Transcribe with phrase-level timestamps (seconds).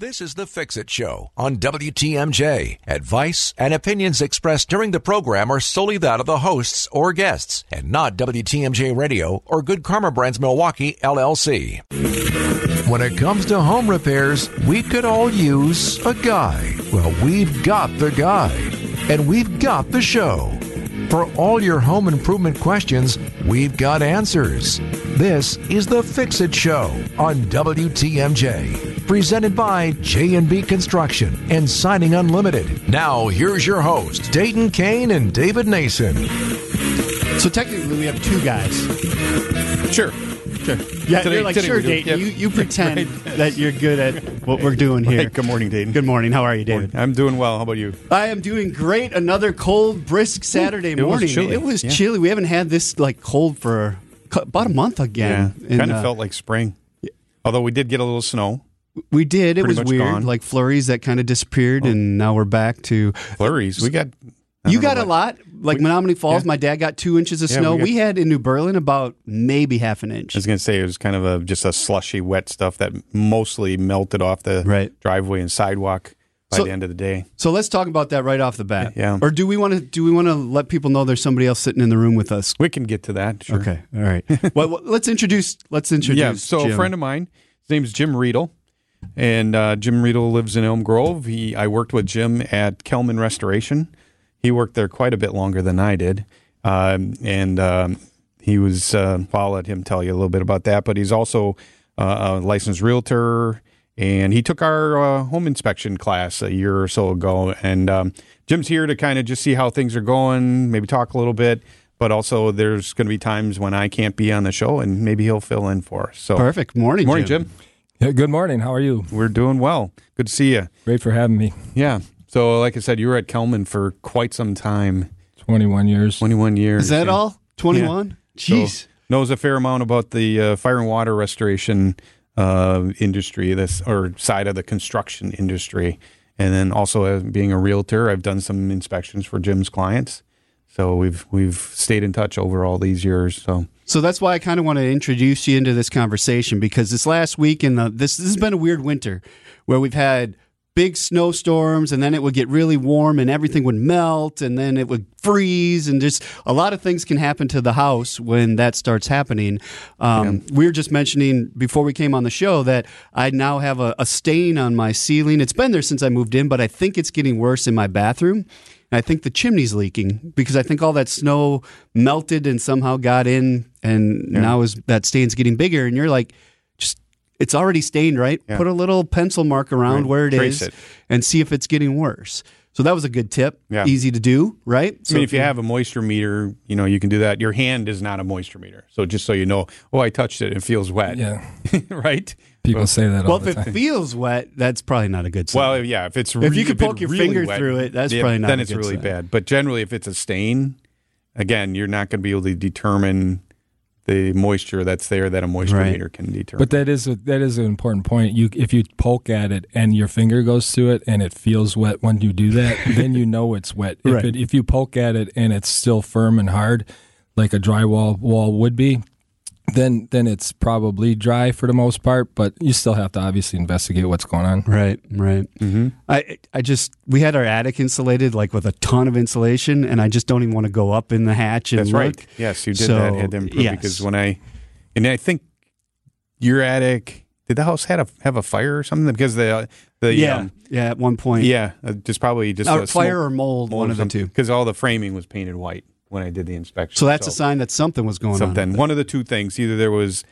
[0.00, 2.78] This is the Fix It Show on WTMJ.
[2.84, 7.62] Advice and opinions expressed during the program are solely that of the hosts or guests
[7.70, 11.80] and not WTMJ Radio or Good Karma Brands Milwaukee LLC.
[12.88, 16.74] When it comes to home repairs, we could all use a guy.
[16.92, 18.50] Well, we've got the guy,
[19.08, 20.50] and we've got the show.
[21.08, 23.16] For all your home improvement questions,
[23.46, 24.80] we've got answers.
[25.16, 26.86] This is the Fix It Show
[27.16, 32.88] on WTMJ, presented by J&B Construction and Siding Unlimited.
[32.88, 36.14] Now, here's your host, Dayton Kane and David Nason.
[37.38, 38.74] So technically, we have two guys.
[39.94, 40.10] Sure.
[40.64, 40.76] Sure.
[41.06, 41.82] Yeah, Today- you're like, sure.
[41.82, 42.08] Dayton.
[42.08, 42.18] Yep.
[42.20, 45.18] You, you pretend that you're good at what we're doing here.
[45.18, 45.32] Right.
[45.32, 45.92] Good morning, Dayton.
[45.92, 46.32] Good morning.
[46.32, 46.94] How are you, David?
[46.96, 47.58] I'm doing well.
[47.58, 47.92] How about you?
[48.10, 49.12] I am doing great.
[49.12, 51.28] Another cold, brisk Saturday it was morning.
[51.28, 51.52] chilly.
[51.54, 51.90] It was Yeah.
[51.90, 52.18] chilly.
[52.18, 53.98] We haven't had this like cold for
[54.34, 55.54] about a month again.
[55.60, 55.66] Yeah.
[55.68, 56.74] And, kind of uh, felt like spring.
[57.44, 58.62] Although we did get a little snow.
[59.10, 59.58] We did.
[59.58, 60.22] It was weird, gone.
[60.22, 60.26] Oh.
[60.26, 61.90] like flurries that kind of disappeared, oh.
[61.90, 63.12] and now we're back to.
[63.12, 63.80] Flurries.
[63.82, 64.08] We got.
[64.66, 66.42] You got a lot, like Menomonee Falls.
[66.42, 66.46] yeah.
[66.48, 67.76] My dad got two inches of Yeah, snow.
[67.76, 70.34] we We, had in New Berlin about maybe half an inch.
[70.34, 72.78] I was going to say it was kind of a just a slushy, wet stuff
[72.78, 74.98] that mostly melted off the Right.
[75.00, 76.14] driveway and sidewalk
[76.50, 77.26] by So- the end of the day.
[77.36, 78.94] So let's talk about that right off the bat.
[78.96, 79.18] Yeah.
[79.20, 79.80] Or do we want to?
[79.80, 82.32] Do we want to let people know there's somebody else sitting in the room with
[82.32, 82.54] us?
[82.58, 83.44] We can get to that.
[83.44, 83.60] Sure.
[83.60, 83.82] Okay.
[83.94, 84.24] All right.
[84.54, 85.58] well, well, let's introduce.
[85.68, 86.18] Let's introduce.
[86.20, 86.32] Yeah.
[86.34, 86.72] So Jim.
[86.72, 87.28] a friend of mine,
[87.64, 88.50] his name is Jim Riedel,
[89.16, 91.26] and uh, Jim Riedel lives in Elm Grove.
[91.26, 93.94] He I worked with Jim at Kelman Restoration.
[94.38, 96.24] He worked there quite a bit longer than I did,
[96.64, 97.98] um, and um,
[98.40, 98.94] he was.
[98.94, 100.84] Uh, well, I'll let him tell you a little bit about that.
[100.84, 101.56] But he's also
[101.96, 103.62] uh, a licensed realtor,
[103.96, 107.54] and he took our uh, home inspection class a year or so ago.
[107.62, 108.12] And um,
[108.46, 111.34] Jim's here to kind of just see how things are going, maybe talk a little
[111.34, 111.62] bit.
[111.98, 115.02] But also, there's going to be times when I can't be on the show, and
[115.02, 116.18] maybe he'll fill in for us.
[116.18, 116.76] So, Perfect.
[116.76, 117.06] Morning.
[117.06, 117.50] morning, Jim.
[118.00, 118.60] Yeah, good morning.
[118.60, 119.04] How are you?
[119.12, 119.92] We're doing well.
[120.16, 120.68] Good to see you.
[120.84, 121.52] Great for having me.
[121.74, 122.00] Yeah.
[122.26, 126.18] So, like I said, you were at Kelman for quite some time 21 years.
[126.18, 126.84] 21 years.
[126.84, 127.12] Is that yeah.
[127.12, 127.40] all?
[127.56, 128.16] Twenty one.
[128.36, 128.88] So, Jeez.
[129.08, 131.94] knows a fair amount about the uh, fire and water restoration
[132.36, 136.00] uh, industry, this or side of the construction industry,
[136.36, 140.24] and then also as being a realtor, I've done some inspections for Jim's clients.
[140.66, 143.40] So we've we've stayed in touch over all these years.
[143.40, 146.90] So So that's why I kind of want to introduce you into this conversation because
[146.90, 149.22] this last week and the, this this has been a weird winter
[149.66, 150.36] where we've had
[150.74, 154.76] big snowstorms and then it would get really warm and everything would melt and then
[154.76, 158.56] it would freeze and just a lot of things can happen to the house when
[158.56, 159.60] that starts happening.
[160.00, 163.78] Um, We were just mentioning before we came on the show that I now have
[163.78, 165.40] a, a stain on my ceiling.
[165.40, 167.86] It's been there since I moved in, but I think it's getting worse in my
[167.86, 168.44] bathroom.
[168.94, 171.62] And I think the chimney's leaking because I think all that snow
[171.96, 175.84] melted and somehow got in, and now is that stain's getting bigger.
[175.86, 176.32] And you're like,
[176.78, 177.00] just
[177.40, 178.40] it's already stained, right?
[178.48, 178.56] Yeah.
[178.56, 180.06] Put a little pencil mark around Right.
[180.06, 180.74] where it is, Trace it.
[181.08, 182.44] and see if it's getting worse.
[182.72, 183.60] So that was a good tip.
[183.68, 183.84] Yeah.
[183.84, 184.96] Easy to do, right?
[185.10, 187.40] I mean, if you have a moisture meter, you know you can do that.
[187.40, 190.40] Your hand is not a moisture meter, so just so you know, oh, I touched
[190.40, 191.16] it, it feels wet.
[191.18, 191.44] Yeah.
[191.90, 192.32] right.
[192.64, 193.72] People say that well, all if the it time.
[193.74, 195.60] feels wet, that's probably not a good sign.
[195.60, 198.12] Well, yeah, if it's If you could poke your really finger wet, through it, that's
[198.12, 198.52] yeah, probably not good.
[198.52, 199.02] then a it's good really sign.
[199.02, 199.30] bad.
[199.30, 200.76] But generally, if it's a stain,
[201.36, 203.42] again, you're not going to be able to determine
[204.06, 205.92] the moisture that's there that a moisture Right.
[205.92, 206.60] meter can determine.
[206.62, 208.34] But that is a, that is an important point.
[208.34, 211.74] You if you poke at it and your finger goes through it and it feels
[211.76, 213.98] wet when you do that, then you know it's wet.
[214.04, 214.24] If Right.
[214.24, 216.86] it, if you poke at it and it's still firm and hard,
[217.36, 219.02] like a drywall wall would be,
[219.74, 222.34] then then it's probably dry for the most part.
[222.34, 224.62] But you still have to obviously investigate what's going on.
[224.66, 225.48] Right, right.
[225.58, 225.88] Mm-hmm.
[226.08, 230.00] I I just we had our attic insulated like with a ton of insulation, and
[230.02, 232.00] I just don't even want to go up in the hatch and that's look.
[232.00, 232.26] right.
[232.36, 233.14] Yes, you did So, that.
[233.14, 233.76] Had to improve yes.
[233.76, 234.38] because when I
[234.94, 235.42] and I think
[236.38, 239.68] your attic did the house had a have a fire or something because the
[240.00, 240.90] the Yeah, um, yeah.
[240.90, 243.96] At one point, yeah uh, just probably just Or a fire or mold, one of
[243.96, 244.26] the two.
[244.26, 246.96] because all the framing was painted white when I did the inspection.
[246.96, 248.70] So that's a sign that something was going something.
[248.72, 248.76] on.
[248.76, 249.58] One of the two things.
[249.58, 250.24] Either there was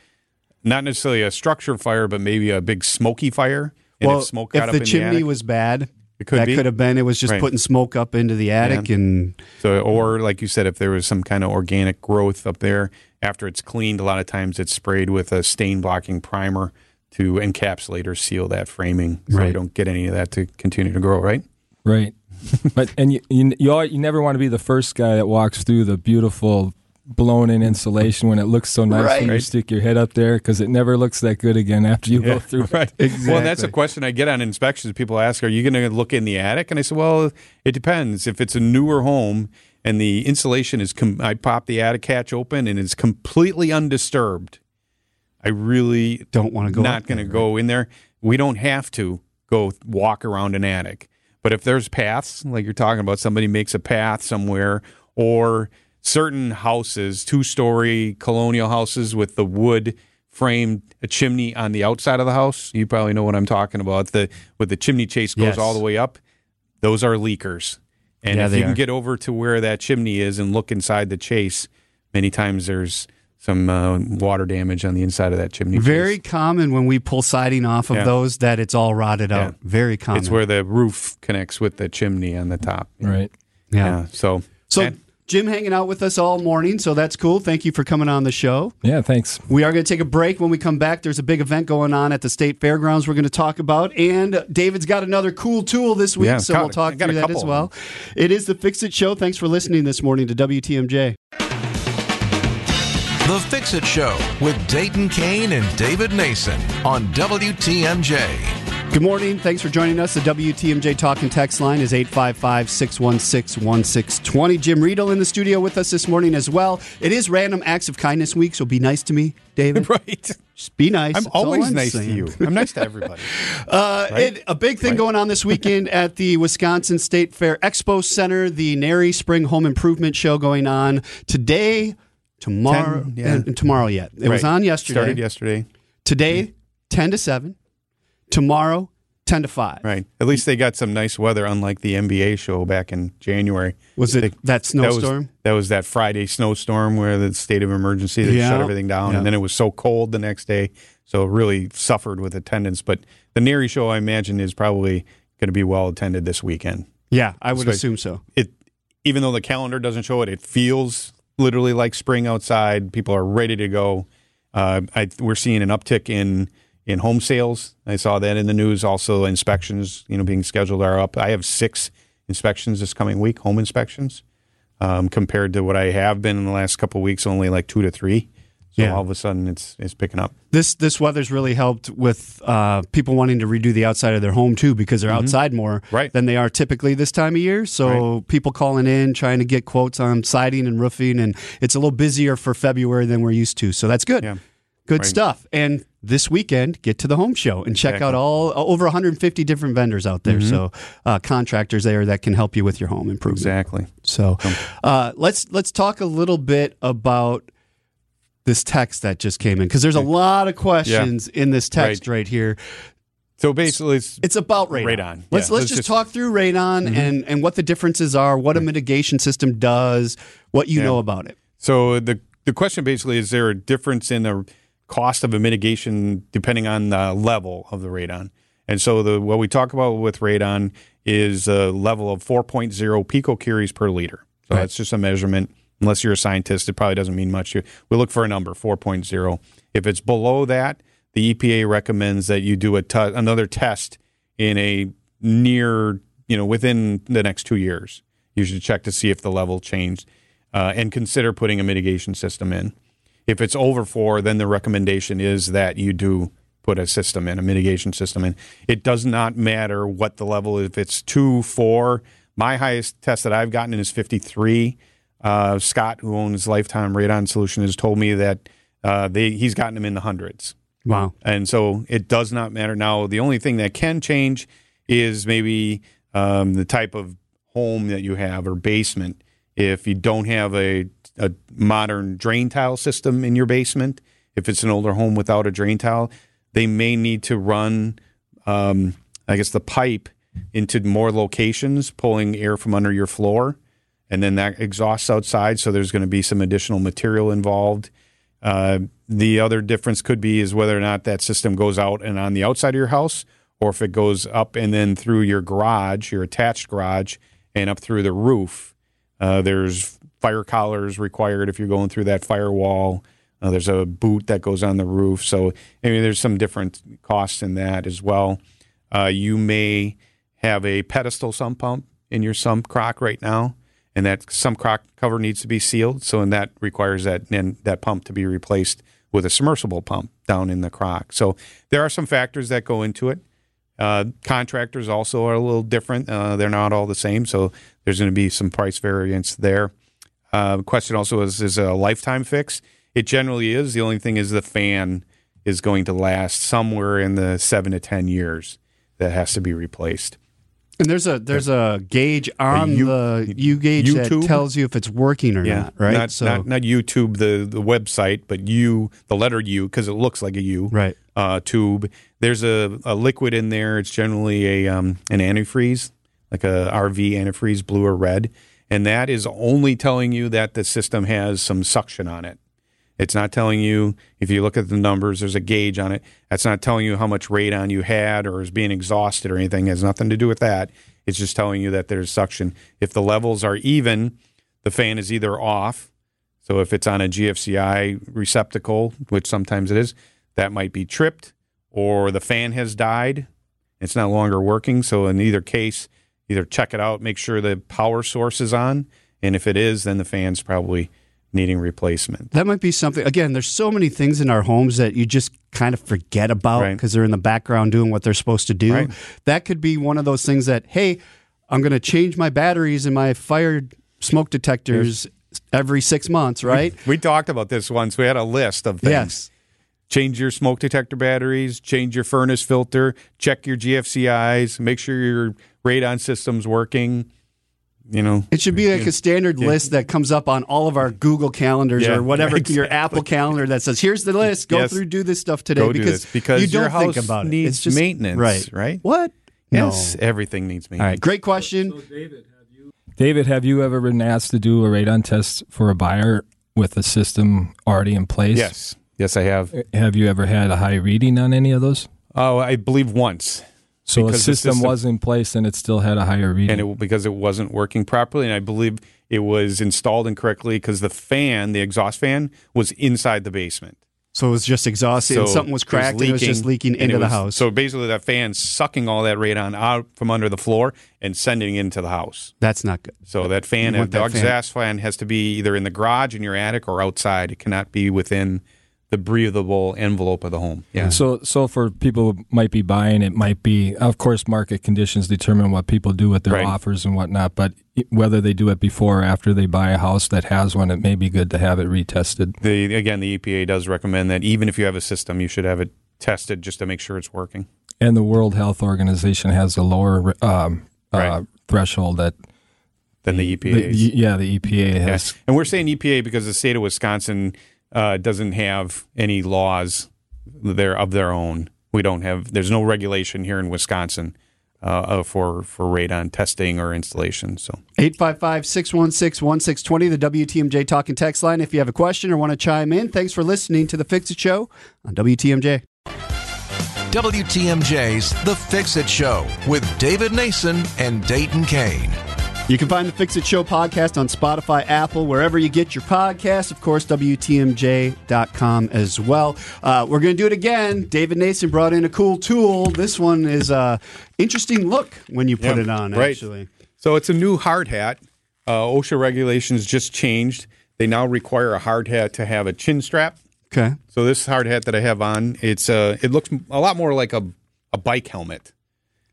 [0.63, 3.73] not necessarily a structure fire, but maybe a big smoky fire.
[3.99, 5.89] And Well, if smoke got if up the in chimney the attic, was bad,
[6.19, 6.55] It could that be.
[6.55, 6.97] could have been.
[6.97, 7.41] It was just Right.
[7.41, 11.05] putting smoke up into the attic, and so, or like you said, if there was
[11.05, 14.73] some kind of organic growth up there after it's cleaned, a lot of times it's
[14.73, 16.71] sprayed with a stain blocking primer
[17.11, 19.47] to encapsulate or seal that framing, so Right.
[19.47, 21.19] you don't get any of that to continue to grow.
[21.19, 21.43] Right?
[21.85, 22.13] Right.
[22.75, 25.27] but and you you you, all, you never want to be the first guy that
[25.27, 26.73] walks through the beautiful
[27.05, 30.35] blown in insulation when it looks so nice when you stick your head up there
[30.37, 32.63] because it never looks that good again after you go through.
[32.71, 32.93] right.
[32.99, 33.33] Exactly.
[33.33, 34.93] Well, that's a question I get on inspections.
[34.93, 37.31] People ask, "Are you going to look in the attic?" And I say, "Well,
[37.65, 38.25] it depends.
[38.25, 39.49] If it's a newer home
[39.83, 44.59] and the insulation is, com- I pop the attic hatch open and it's completely undisturbed.
[45.43, 46.81] I really don't want to go.
[46.81, 47.89] not going to go in there.
[48.21, 49.19] We don't have to
[49.49, 51.09] go walk around an attic.
[51.43, 54.81] But if there's paths, like you're talking about, somebody makes a path somewhere,
[55.15, 55.69] or
[56.01, 59.95] certain houses, two story colonial houses with the wood
[60.29, 62.71] framed a chimney on the outside of the house.
[62.73, 64.07] You probably know what I'm talking about.
[64.13, 65.57] The with the chimney chase goes Yes.
[65.59, 66.17] all the way up.
[66.81, 67.77] Those are leakers.
[68.23, 71.09] And Yeah, if you can get over to where that chimney is and look inside
[71.09, 71.67] the chase,
[72.13, 73.05] many times there's
[73.43, 75.77] some uh, water damage on the inside of that chimney.
[75.77, 76.31] Very chase.
[76.31, 78.03] common when we pull siding off of Yeah.
[78.05, 79.47] those that it's all rotted Yeah.
[79.47, 79.55] out.
[79.63, 80.21] Very common.
[80.21, 82.87] It's where the roof connects with the chimney on the top.
[83.01, 83.29] Right.
[83.69, 83.85] yeah.
[83.85, 84.05] Yeah.
[84.13, 87.39] So So and- Jim hanging out with us all morning, so that's cool.
[87.41, 88.71] Thank you for coming on the show.
[88.81, 89.01] Yeah.
[89.01, 89.39] Thanks.
[89.49, 90.39] We are going to take a break.
[90.39, 93.13] When we come back, there's a big event going on at the state fairgrounds we're
[93.13, 93.93] going to talk about.
[93.97, 97.15] And David's got another cool tool this week, Yeah, so got we'll talk I through
[97.15, 97.71] that as well.
[98.15, 99.15] It is the Fix It Show.
[99.15, 101.15] Thanks for listening this morning to WTMJ.
[103.27, 108.91] The Fix It Show with Dayton Kane and David Nason on WTMJ.
[108.91, 109.39] Good morning.
[109.39, 110.13] Thanks for joining us.
[110.13, 114.57] The WTMJ Talk and Text line is 855 616 1620.
[114.57, 116.81] Jim Riedel in the studio with us this morning as well.
[116.99, 119.89] It is Random Acts of Kindness Week, so be nice to me, David.
[119.89, 120.31] right.
[120.53, 121.15] Just be nice.
[121.15, 122.09] I'm That's always I'm nice saying.
[122.09, 122.27] to you.
[122.45, 123.21] I'm nice to everybody.
[123.67, 124.37] Uh, Right?
[124.37, 128.49] it- a big thing going on this weekend at the Wisconsin State Fair Expo Center,
[128.49, 131.95] the NARI Spring Home Improvement Show going on today,
[132.43, 133.33] tomorrow, Ten, uh, yeah.
[133.35, 134.11] and, tomorrow yet.
[134.17, 134.99] It was on yesterday.
[134.99, 135.65] Started yesterday.
[136.03, 136.51] Today, mm-hmm.
[136.89, 137.55] 10 to 7.
[138.29, 138.89] Tomorrow,
[139.25, 139.79] 10 to 5.
[139.83, 140.05] Right.
[140.19, 143.75] At least they got some nice weather, unlike the MBA show back in January.
[143.95, 145.29] Was it They- that That snowstorm?
[145.43, 148.49] that was that Friday snowstorm where the state of emergency they Yeah.
[148.49, 149.17] shut everything down, Yeah.
[149.19, 150.71] and then it was so cold the next day,
[151.05, 152.81] so it really suffered with attendance.
[152.81, 152.99] But
[153.33, 155.05] the NARI show, I imagine, is probably
[155.39, 156.85] going to be well attended this weekend.
[157.09, 158.21] yeah, I would So- assume so.
[158.35, 158.51] It,
[159.05, 162.93] even though the calendar doesn't show it, it feels literally like spring outside.
[162.93, 164.07] People are ready to go.
[164.53, 166.49] Uh, I, we're seeing an uptick in
[166.85, 167.75] in home sales.
[167.85, 168.83] I saw that in the news.
[168.83, 171.17] Also, inspections, you know, being scheduled are up.
[171.17, 171.91] I have six
[172.27, 174.23] inspections this coming week, home inspections,
[174.81, 177.81] um, compared to what I have been in the last couple weeks, only like two
[177.81, 178.29] to three.
[178.75, 178.93] So Yeah.
[178.95, 180.33] all of a sudden, it's it's picking up.
[180.51, 184.31] This this weather's really helped with uh, people wanting to redo the outside of their
[184.31, 185.95] home too because they're outside more Mm-hmm.
[185.95, 186.13] Right.
[186.13, 187.65] than they are typically this time of year.
[187.65, 191.79] So people calling in trying to get quotes on siding and roofing, and it's a
[191.79, 193.71] little busier for February than we're used to.
[193.71, 194.23] So that's good.
[194.23, 194.35] Yeah.
[194.85, 195.05] Good Right.
[195.05, 195.47] stuff.
[195.53, 199.75] And this weekend, get to the home show and check out all over 150 different
[199.75, 200.41] vendors out there.
[200.41, 200.73] So
[201.05, 203.39] uh, contractors there that can help you with your home improvement.
[203.39, 203.85] Exactly.
[204.03, 204.37] So
[204.83, 207.49] uh, let's let's talk a little bit about
[208.45, 212.07] this text that just came in because there's a lot of questions in this text
[212.07, 212.57] right, here.
[213.37, 214.85] So basically, it's, It's about radon.
[214.97, 215.23] Radon.
[215.31, 216.95] Let's Yeah, let's just just- talk through radon mm-hmm.
[216.95, 220.17] and and what the differences are, what a mitigation system does,
[220.51, 220.85] what you Yeah.
[220.85, 221.37] know about it.
[221.57, 224.45] So the the question basically is there a difference in the
[224.87, 228.29] cost of a mitigation depending on the level of the radon?
[228.67, 230.71] And so the what we talk about with radon
[231.05, 232.71] is a level of 4.0
[233.07, 234.25] picocuries per liter.
[234.47, 235.53] So that's just a measurement.
[235.81, 237.51] Unless you're a scientist, it probably doesn't mean much.
[237.51, 239.39] To you- We look for a number 4.0.
[239.73, 240.81] If it's below that,
[241.13, 243.97] the EPA recommends that you do a another test
[244.37, 244.87] in a
[245.21, 248.01] near, you know, within the next two years.
[248.35, 250.07] You should check to see if the level changed
[250.53, 252.73] uh, and consider putting a mitigation system in.
[253.27, 256.31] If it's over four, then the recommendation is that you do
[256.63, 258.35] put a system in, a mitigation system in.
[258.67, 260.57] It does not matter what the level.
[260.57, 262.01] If it's two, four,
[262.35, 264.77] my highest test that I've gotten is 53.
[265.23, 268.49] Uh, Scott, who owns Lifetime Radon Solution, has told me that
[268.83, 270.55] uh, they, he's gotten them in the hundreds.
[270.85, 271.13] Wow.
[271.21, 272.75] And so it does not matter.
[272.75, 274.47] Now, the only thing that can change
[274.87, 275.81] is maybe
[276.13, 277.15] um, the type of
[277.53, 279.23] home that you have or basement.
[279.55, 280.87] If you don't have a,
[281.17, 284.01] a modern drain tile system in your basement,
[284.35, 286.11] if it's an older home without a drain tile,
[286.53, 287.99] they may need to run,
[288.45, 288.95] um,
[289.27, 290.09] I guess, the pipe
[290.51, 293.57] into more locations, pulling air from under your floor.
[294.13, 295.59] And then that exhausts outside.
[295.59, 297.89] So there's going to be some additional material involved.
[298.43, 302.19] Uh, the other difference could be is whether or not that system goes out and
[302.19, 303.25] on the outside of your house,
[303.59, 307.17] or if it goes up and then through your garage, your attached garage,
[307.55, 308.75] and up through the roof.
[309.19, 313.03] Uh, there's fire collars required if you're going through that firewall.
[313.41, 315.25] Uh, there's a boot that goes on the roof.
[315.25, 315.53] So
[315.83, 318.39] I mean, there's some different costs in that as well.
[318.93, 319.97] Uh, you may
[320.35, 323.55] have a pedestal sump pump in your sump crock right now,
[323.95, 326.03] and that sump crock cover needs to be sealed.
[326.03, 330.11] So, and that requires that and that pump to be replaced with a submersible pump
[330.27, 331.13] down in the crock.
[331.13, 331.35] So,
[331.69, 333.19] there are some factors that go into it.
[333.79, 336.09] Uh, contractors also are a little different.
[336.09, 337.51] Uh, they're not all the same, so
[337.83, 339.73] there's going to be some price variance there.
[340.31, 342.61] Uh, question also is: is a lifetime fix?
[342.95, 343.73] It generally is.
[343.73, 345.03] The only thing is the fan
[345.43, 348.59] is going to last somewhere in the seven to ten years
[348.97, 350.17] that has to be replaced.
[350.83, 354.21] And there's a there's a gauge on U- the U gauge YouTube?
[354.21, 355.93] that tells you if it's working or not, right?
[355.93, 360.21] Not, not, not YouTube, the, the website, but U, the letter U, because it looks
[360.21, 360.67] like a U.
[360.67, 360.97] Right.
[361.15, 361.89] Uh, tube.
[362.19, 363.79] There's a, a liquid in there.
[363.79, 365.91] It's generally a um, an antifreeze,
[366.31, 368.29] like a RV antifreeze, blue or red,
[368.69, 372.39] and that is only telling you that the system has some suction on it.
[372.97, 375.19] It's not telling you if you look at the numbers.
[375.19, 376.03] There's a gauge on it.
[376.29, 379.67] That's not telling you how much radon you had or is being exhausted or anything.
[379.67, 380.69] It has nothing to do with that.
[381.05, 382.53] It's just telling you that there's suction.
[382.79, 384.17] If the levels are even,
[384.63, 385.91] the fan is either off.
[386.41, 389.95] So if it's on a GFCI receptacle, which sometimes it is,
[390.35, 391.33] that might be tripped,
[391.71, 393.27] or the fan has died.
[393.79, 394.83] It's no longer working.
[394.83, 395.89] So in either case,
[396.29, 398.87] either check it out, make sure the power source is on,
[399.21, 400.89] and if it is, then the fan's probably
[401.33, 402.31] needing replacement.
[402.31, 403.05] That might be something.
[403.05, 406.61] Again, there's so many things in our homes that you just kind of forget about
[406.61, 406.73] Right.
[406.75, 408.73] because they're in the background doing what they're supposed to do.
[408.73, 408.89] Right.
[409.25, 410.99] That could be one of those things that, hey,
[411.49, 413.61] I'm going to change my batteries in my fire
[413.99, 415.07] smoke detectors
[415.51, 416.73] every six months, right?
[416.85, 417.97] We talked about this once.
[417.97, 418.91] We had a list of things.
[418.91, 419.29] Yes.
[419.89, 425.35] Change your smoke detector batteries, change your furnace filter, check your GFCIs, make sure your
[425.65, 427.11] radon system's working.
[427.89, 430.77] You know, It should be like a standard list that comes up on all of
[430.77, 432.71] our Google calendars Yeah, or whatever right, your.
[432.71, 434.47] Apple calendar that says, "Here's the list.
[434.47, 434.71] Go Yes.
[434.71, 437.03] through, do this stuff today." Go do because this, because you don't your think house
[437.05, 437.29] about it.
[437.29, 438.49] needs It's just maintenance, right?
[438.53, 438.79] right?
[438.83, 439.11] What?
[439.51, 440.07] yes, No.
[440.07, 440.91] everything needs maintenance.
[440.91, 441.71] right, great question.
[441.89, 442.23] David.
[442.39, 445.75] Have you, David, have you ever been asked to do a radon test for a
[445.75, 446.23] buyer
[446.55, 448.37] with a system already in place?
[448.37, 449.53] Yes, yes, I have.
[449.73, 451.89] Have you ever had a high reading on any of those?
[452.15, 453.43] Oh, I believe once.
[453.85, 456.33] So a Because the system, system- was in place and it still had a higher
[456.33, 456.59] reading.
[456.59, 458.25] and it, because it wasn't working properly.
[458.25, 463.23] And I believe it was installed incorrectly because the fan, the exhaust fan, was inside
[463.25, 463.77] the basement.
[464.15, 465.17] So it was just exhausted.
[465.17, 465.99] and something was it cracked.
[465.99, 467.35] and it was just leaking into it the was- house.
[467.35, 471.55] So basically, that fan sucking all that radon out from under the floor and sending
[471.55, 472.35] it into the house.
[472.39, 472.93] That's not good.
[473.03, 475.71] So that fan, You the that fan- exhaust fan has to be either in the
[475.71, 477.31] garage, in your attic, or outside.
[477.31, 478.41] It cannot be within
[478.93, 480.65] the breathable envelope of the home.
[480.71, 480.89] Yeah.
[480.89, 485.07] So, so for people who might be buying, it might be, of course, market conditions
[485.07, 486.45] determine what people do with their Right.
[486.45, 487.33] offers and whatnot.
[487.33, 487.53] But
[487.89, 490.79] whether they do it before or after they buy a house that has one, it
[490.79, 492.39] may be good to have it retested.
[492.41, 495.45] The again, the EPA does recommend that even if you have a system, you should
[495.45, 497.47] have it tested just to make sure it's working.
[497.81, 502.13] And the World Health Organization has a lower um, uh, threshold that,
[503.03, 503.71] Than the EPA.
[503.73, 504.87] yeah, the EPA has.
[504.87, 505.13] Yes.
[505.25, 507.33] And we're saying EPA because the state of Wisconsin
[507.73, 509.89] uh, doesn't have any laws
[510.25, 511.49] there of their own.
[511.71, 512.33] We don't have.
[512.33, 514.15] There's no regulation here in Wisconsin
[514.61, 517.37] uh, uh, for for radon testing or installation.
[517.37, 521.41] So 855 616 1620, the WTMJ talking text line.
[521.41, 523.83] If you have a question or want to chime in, thanks for listening to The
[523.83, 524.49] Fix It Show
[524.85, 525.63] on WTMJ.
[526.93, 531.91] WTMJ's The Fix It Show with David Nason and Dayton Kane.
[532.49, 535.81] You can find the Fix It Show podcast on Spotify, Apple, wherever you get your
[535.83, 536.51] podcasts.
[536.51, 539.37] Of course, WTMJ.com as well.
[539.63, 540.83] Uh, we're going to do it again.
[540.89, 542.65] David Nason brought in a cool tool.
[542.65, 543.79] This one is a
[544.17, 546.11] interesting look when you put Yeah, it on, right.
[546.11, 546.49] actually.
[546.75, 547.99] So it's a new hard hat.
[548.45, 550.45] Uh, OSHA regulations just changed.
[550.77, 553.19] They now require a hard hat to have a chin strap.
[553.53, 553.75] Okay.
[553.87, 556.93] So this hard hat that I have on, it's uh, it looks a lot more
[556.93, 557.25] like a,
[557.71, 558.51] a bike helmet.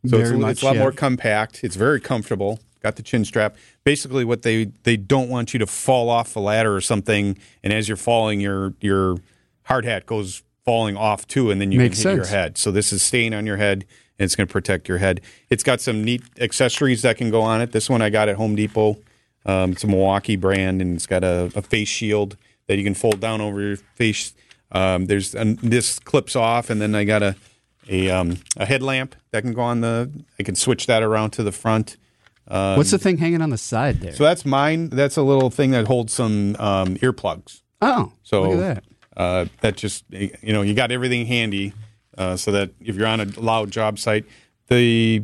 [0.04, 0.80] So it's, much, it's a lot yeah.
[0.82, 1.62] more compact.
[1.62, 2.58] It's very comfortable.
[2.82, 3.56] Got the chin strap.
[3.84, 7.72] Basically, what they they don't want you to fall off a ladder or something, and
[7.72, 9.18] as you're falling, your your
[9.64, 12.30] hard hat goes falling off too, and then you Makes can hit sense.
[12.30, 12.58] your head.
[12.58, 13.84] So this is staying on your head,
[14.18, 15.20] and it's going to protect your head.
[15.50, 17.72] It's got some neat accessories that can go on it.
[17.72, 18.98] This one I got at Home Depot.
[19.46, 22.94] Um, it's a Milwaukee brand, and it's got a, a face shield that you can
[22.94, 24.34] fold down over your face.
[24.72, 27.36] Um, there's and this clips off, and then I got a
[27.88, 30.10] a, um, a headlamp that can go on the.
[30.38, 31.96] I can switch that around to the front.
[32.50, 34.12] What's the thing hanging on the side there?
[34.12, 34.88] So that's mine.
[34.90, 37.62] That's a little thing that holds some um, earplugs.
[37.80, 38.84] oh, So look at that.
[39.16, 41.72] Uh, that just you know you got everything handy,
[42.16, 44.24] uh, so that if you're on a loud job site,
[44.68, 45.22] the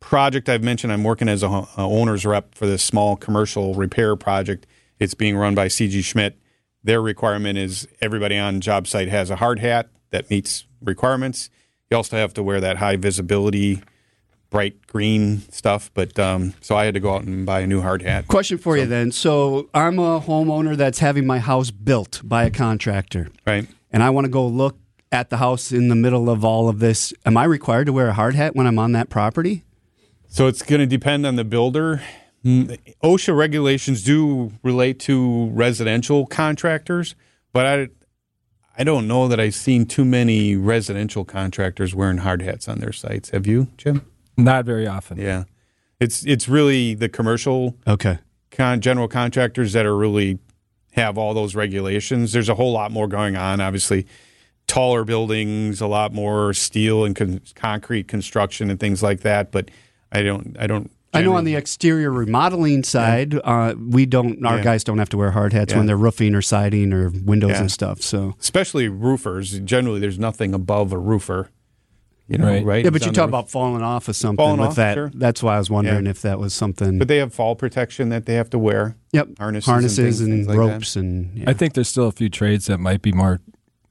[0.00, 4.16] project I've mentioned, I'm working as a, a owner's rep for this small commercial repair
[4.16, 4.66] project.
[4.98, 6.38] It's being run by CG Schmidt.
[6.82, 11.50] Their requirement is everybody on job site has a hard hat that meets requirements.
[11.90, 13.82] You also have to wear that high visibility,
[14.50, 15.90] bright green stuff.
[15.94, 18.28] But um, so I had to go out and buy a new hard hat.
[18.28, 19.12] Question for you then.
[19.12, 23.66] So I'm a homeowner that's having my house built by a contractor, Right.
[23.92, 24.78] and I want to go look
[25.12, 27.12] at the house in the middle of all of this.
[27.24, 29.64] Am I required to wear a hard hat when I'm on that property?
[30.28, 32.02] So it's going to depend on the builder.
[32.44, 37.14] Mm, OSHA regulations do relate to residential contractors,
[37.52, 37.88] but I
[38.78, 42.92] I don't know that I've seen too many residential contractors wearing hard hats on their
[42.92, 43.30] sites.
[43.30, 44.04] Have you, Jim?
[44.36, 45.18] Not very often.
[45.18, 45.44] Yeah,
[46.00, 48.18] it's it's really the commercial Okay.
[48.50, 50.38] con- general contractors that are really
[50.92, 52.32] have all those regulations.
[52.32, 53.60] There's a whole lot more going on.
[53.60, 54.06] Obviously,
[54.66, 59.52] taller buildings, a lot more steel and con- concrete construction and things like that.
[59.52, 59.70] But
[60.12, 60.56] I don't.
[60.58, 60.90] I don't.
[61.14, 64.44] I know on the exterior remodeling side, uh, we don't.
[64.44, 64.64] Our Yeah.
[64.64, 65.78] guys don't have to wear hard hats Yeah.
[65.78, 67.60] when they're roofing or siding or windows Yeah.
[67.60, 68.02] and stuff.
[68.02, 69.58] So especially roofers.
[69.60, 71.48] Generally, there's nothing above a roofer.
[72.28, 72.64] You know, right?
[72.64, 72.84] Right.
[72.84, 74.94] yeah, but you talk about falling off of something Falling with off, that.
[74.94, 75.12] sure.
[75.14, 76.10] That's why I was wondering Yeah.
[76.10, 76.98] if that was something.
[76.98, 78.96] But they have fall protection that they have to wear.
[79.12, 80.62] yep, harnesses and things- and, things like that.
[80.72, 81.48] ropes and yeah.
[81.50, 83.40] I think there's still a few trades that might be more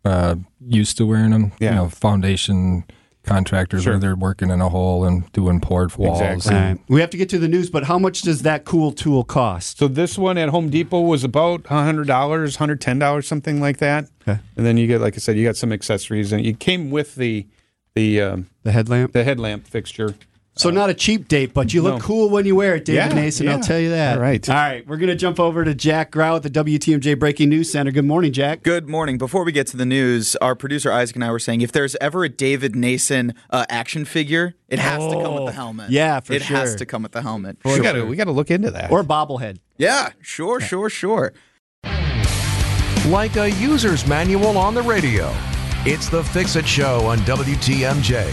[0.04, 0.36] uh,
[0.68, 1.54] used to wearing them.
[1.60, 1.70] Yeah.
[1.70, 2.84] You know, foundation
[3.24, 3.94] contractors Sure.
[3.94, 6.22] where they're working in a hole and doing poured walls.
[6.22, 6.56] Exactly.
[6.56, 6.80] All right.
[6.90, 9.80] We have to get to the news, but how much does that cool tool cost?
[9.80, 13.78] So this one at Home Depot was about hundred dollars, hundred ten dollars, something like
[13.78, 14.06] that.
[14.28, 14.40] Okay.
[14.58, 17.16] And then you get, like I said, you got some accessories, and it came with
[17.16, 17.48] the
[17.96, 19.14] the um, The headlamp.
[19.14, 20.14] the headlamp fixture.
[20.58, 22.00] So not a cheap date, but you look no.
[22.00, 23.50] cool when you wear it, David Yeah, Nason.
[23.50, 24.16] I'll tell you that.
[24.16, 24.50] All right.
[24.50, 24.88] All right.
[24.88, 27.92] We're gonna jump over to Jack Grau at the WTMJ Breaking News Center.
[27.92, 28.64] Good morning, Jack.
[28.64, 29.18] Good morning.
[29.18, 31.98] Before we get to the news, our producer Isaac and I were saying if there's
[32.00, 35.90] ever a David Nason uh, action figure, it has to come with the helmet.
[35.90, 36.36] yeah, for sure.
[36.38, 37.58] it has to come with the helmet.
[37.66, 38.92] We got to we got to look into that.
[38.92, 39.58] Or bobblehead.
[39.78, 41.34] Yeah, sure, sure, sure.
[43.08, 45.36] Like a user's manual on the radio.
[45.88, 48.32] It's the Fix It Show on WTMJ.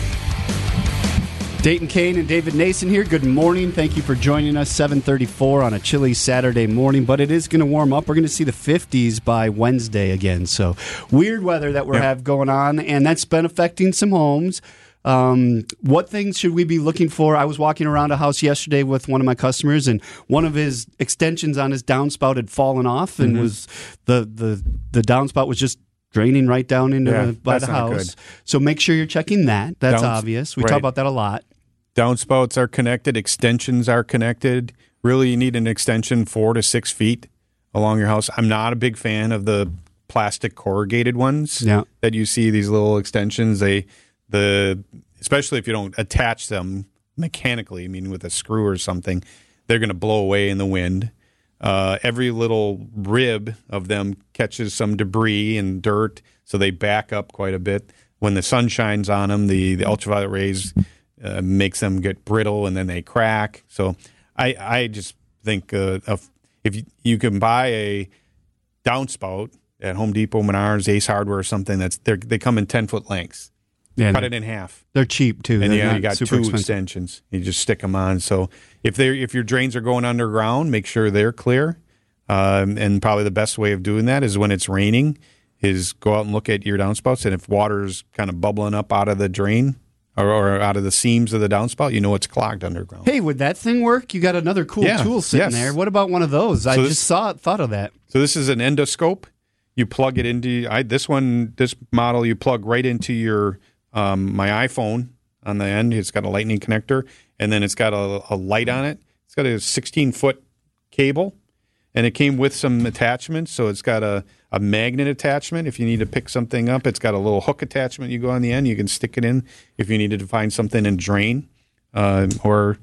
[1.62, 3.04] Dayton Kane and David Nason here.
[3.04, 3.70] Good morning.
[3.70, 4.68] Thank you for joining us.
[4.70, 8.08] 734 on a chilly Saturday morning, but it is going to warm up.
[8.08, 10.46] We're going to see the 50s by Wednesday again.
[10.46, 10.76] So
[11.12, 12.02] weird weather that we Yeah.
[12.02, 14.60] have going on, and that's been affecting some homes.
[15.04, 17.36] Um, what things should we be looking for?
[17.36, 20.54] I was walking around a house yesterday with one of my customers, and one of
[20.54, 23.42] his extensions on his downspout had fallen off, and Mm-hmm.
[23.42, 23.68] was
[24.06, 25.78] the the the downspout was just
[26.12, 28.14] draining right down into Yeah, the, by the house.
[28.44, 29.80] So make sure you're checking that.
[29.80, 30.56] That's Downs- obvious.
[30.56, 31.44] We talk about that a lot.
[31.94, 34.72] Downspouts are connected, extensions are connected.
[35.02, 37.26] Really, you need an extension four to six feet
[37.74, 38.30] along your house.
[38.36, 39.70] I'm not a big fan of the
[40.08, 41.82] plastic corrugated ones Yeah.
[42.00, 42.50] that you see.
[42.50, 43.86] These little extensions, they
[44.28, 44.82] the
[45.20, 46.86] especially if you don't attach them
[47.16, 49.22] mechanically, I mean with a screw or something,
[49.66, 51.10] they're going to blow away in the wind.
[51.62, 57.32] Uh, every little rib of them catches some debris and dirt, so they back up
[57.32, 57.90] quite a bit.
[58.18, 60.74] When the sun shines on them, the, the ultraviolet rays
[61.22, 63.62] uh, makes them get brittle and then they crack.
[63.68, 63.96] So
[64.36, 66.00] I I just think uh,
[66.64, 68.08] if you, you can buy a
[68.84, 72.86] downspout at Home Depot, Menards, Ace Hardware, or something that's they they come in ten
[72.86, 73.50] foot lengths.
[73.94, 75.60] Yeah, Cut it in half, they're cheap too.
[75.62, 76.54] and They're you, you got two expensive.
[76.54, 77.20] extensions.
[77.30, 78.20] You just stick them on.
[78.20, 78.48] So
[78.82, 81.78] if they if your drains are going underground, make sure they're clear.
[82.28, 85.18] Um, and probably the best way of doing that is when it's raining,
[85.60, 88.92] is go out and look at your downspouts, and if water's kind of bubbling up
[88.92, 89.76] out of the drain
[90.16, 93.06] or, or out of the seams of the downspout, you know it's clogged underground.
[93.06, 94.14] Hey, would that thing work?
[94.14, 95.52] You got another cool Yeah, tool sitting yes.
[95.52, 95.74] there.
[95.74, 96.66] What about one of those?
[96.66, 97.92] I So just this- saw thought of that.
[98.08, 99.24] So this is an endoscope.
[99.74, 101.54] You plug it into I, this one.
[101.56, 103.58] This model you plug right into your
[103.94, 105.08] um, my iPhone
[105.44, 105.92] on the end.
[105.94, 107.06] It's got a lightning connector,
[107.38, 108.98] and then it's got a, a light on it.
[109.26, 110.42] It's got a 16 foot
[110.90, 111.34] cable,
[111.94, 113.50] and it came with some attachments.
[113.52, 116.86] So it's got a, a magnet attachment if you need to pick something up.
[116.86, 118.68] It's got a little hook attachment you go on the end.
[118.68, 119.44] You can stick it in
[119.78, 121.48] if you needed to find something and drain,
[121.94, 122.78] uh, or